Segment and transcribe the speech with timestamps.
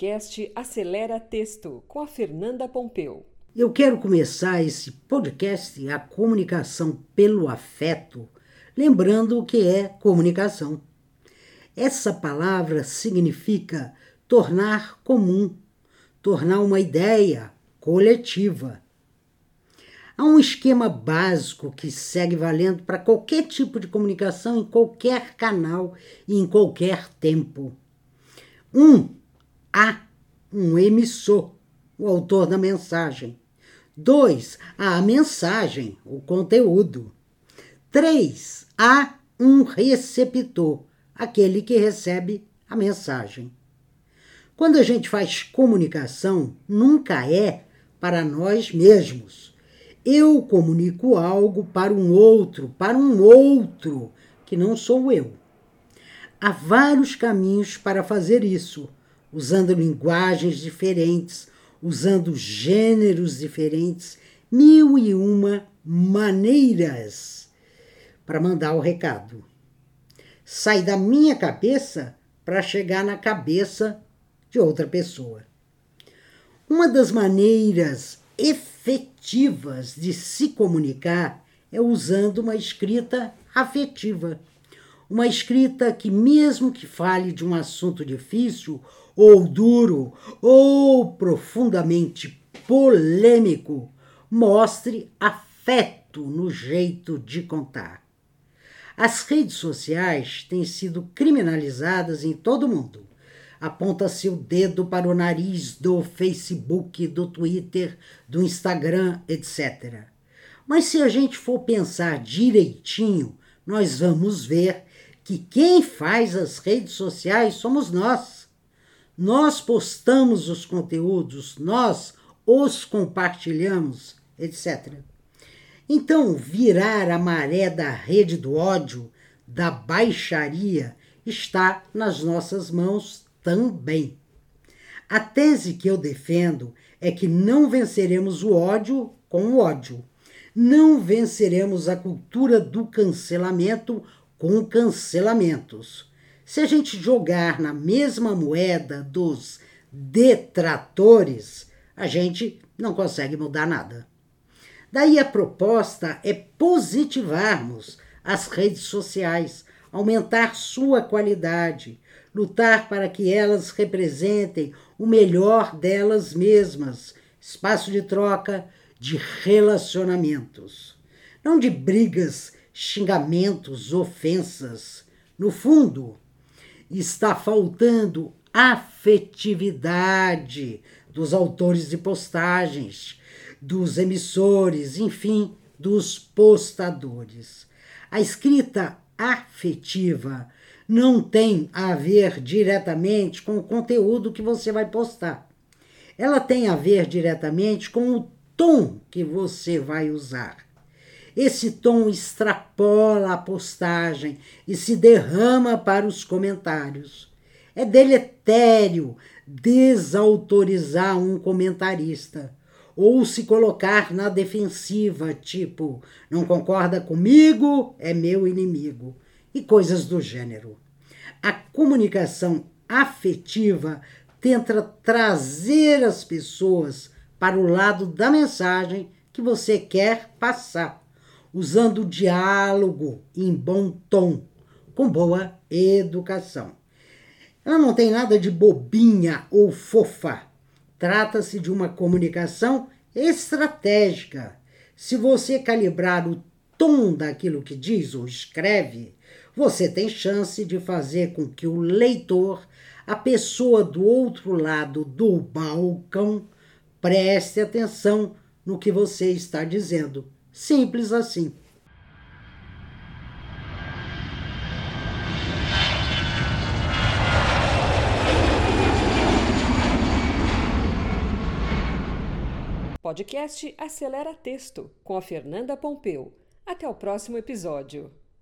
[0.00, 3.26] podcast Acelera Texto com a Fernanda Pompeu.
[3.54, 8.26] Eu quero começar esse podcast, a comunicação pelo afeto,
[8.74, 10.80] lembrando o que é comunicação.
[11.76, 13.92] Essa palavra significa
[14.26, 15.54] tornar comum,
[16.22, 18.80] tornar uma ideia coletiva.
[20.16, 25.92] Há um esquema básico que segue valendo para qualquer tipo de comunicação, em qualquer canal
[26.26, 27.76] e em qualquer tempo.
[28.72, 29.19] Um
[29.72, 30.00] a
[30.52, 31.52] um emissor,
[31.96, 33.38] o autor da mensagem.
[33.96, 34.58] 2.
[34.78, 37.12] A mensagem, o conteúdo.
[37.90, 38.66] 3.
[38.76, 40.82] A um receptor,
[41.14, 43.52] aquele que recebe a mensagem.
[44.56, 47.64] Quando a gente faz comunicação, nunca é
[47.98, 49.54] para nós mesmos.
[50.04, 54.12] Eu comunico algo para um outro, para um outro,
[54.44, 55.32] que não sou eu.
[56.40, 58.88] Há vários caminhos para fazer isso
[59.32, 61.48] usando linguagens diferentes,
[61.82, 64.18] usando gêneros diferentes,
[64.50, 67.48] mil e uma maneiras
[68.26, 69.44] para mandar o recado.
[70.44, 74.02] Sai da minha cabeça para chegar na cabeça
[74.50, 75.42] de outra pessoa.
[76.68, 84.40] Uma das maneiras efetivas de se comunicar é usando uma escrita afetiva.
[85.10, 88.80] Uma escrita que, mesmo que fale de um assunto difícil
[89.16, 93.92] ou duro, ou profundamente polêmico,
[94.30, 98.06] mostre afeto no jeito de contar.
[98.96, 103.04] As redes sociais têm sido criminalizadas em todo o mundo.
[103.60, 110.04] Aponta-se o dedo para o nariz do Facebook, do Twitter, do Instagram, etc.
[110.68, 114.84] Mas se a gente for pensar direitinho, nós vamos ver
[115.22, 118.40] que quem faz as redes sociais somos nós
[119.22, 122.14] nós postamos os conteúdos, nós
[122.46, 124.94] os compartilhamos, etc.
[125.86, 129.12] Então, virar a maré da rede do ódio,
[129.46, 134.16] da baixaria, está nas nossas mãos também.
[135.06, 140.02] A tese que eu defendo é que não venceremos o ódio com o ódio.
[140.54, 144.02] Não venceremos a cultura do cancelamento
[144.40, 146.10] com cancelamentos.
[146.46, 149.60] Se a gente jogar na mesma moeda dos
[149.92, 154.08] detratores, a gente não consegue mudar nada.
[154.90, 162.00] Daí a proposta é positivarmos as redes sociais, aumentar sua qualidade,
[162.34, 168.64] lutar para que elas representem o melhor delas mesmas, espaço de troca,
[168.98, 170.98] de relacionamentos,
[171.44, 175.04] não de brigas, xingamentos, ofensas.
[175.38, 176.16] No fundo,
[176.90, 180.80] está faltando afetividade
[181.12, 183.20] dos autores de postagens,
[183.60, 187.66] dos emissores, enfim, dos postadores.
[188.10, 190.48] A escrita afetiva
[190.88, 195.46] não tem a ver diretamente com o conteúdo que você vai postar.
[196.16, 200.69] Ela tem a ver diretamente com o tom que você vai usar.
[201.42, 204.36] Esse tom extrapola a postagem
[204.68, 207.32] e se derrama para os comentários.
[207.74, 212.54] É deletério desautorizar um comentarista
[212.94, 219.16] ou se colocar na defensiva, tipo, não concorda comigo, é meu inimigo,
[219.54, 220.76] e coisas do gênero.
[221.42, 224.02] A comunicação afetiva
[224.42, 230.99] tenta trazer as pessoas para o lado da mensagem que você quer passar
[231.52, 234.44] usando o diálogo em bom tom,
[234.94, 236.72] com boa educação.
[237.64, 240.42] Ela não tem nada de bobinha ou fofa.
[240.98, 244.58] Trata-se de uma comunicação estratégica.
[244.94, 246.42] Se você calibrar o
[246.76, 249.14] tom daquilo que diz ou escreve,
[249.56, 252.66] você tem chance de fazer com que o leitor,
[253.06, 256.46] a pessoa do outro lado do balcão,
[257.00, 260.26] preste atenção no que você está dizendo
[260.60, 261.56] Simples assim.
[273.00, 276.36] Podcast Acelera Texto com a Fernanda Pompeu.
[276.66, 278.12] Até o próximo episódio.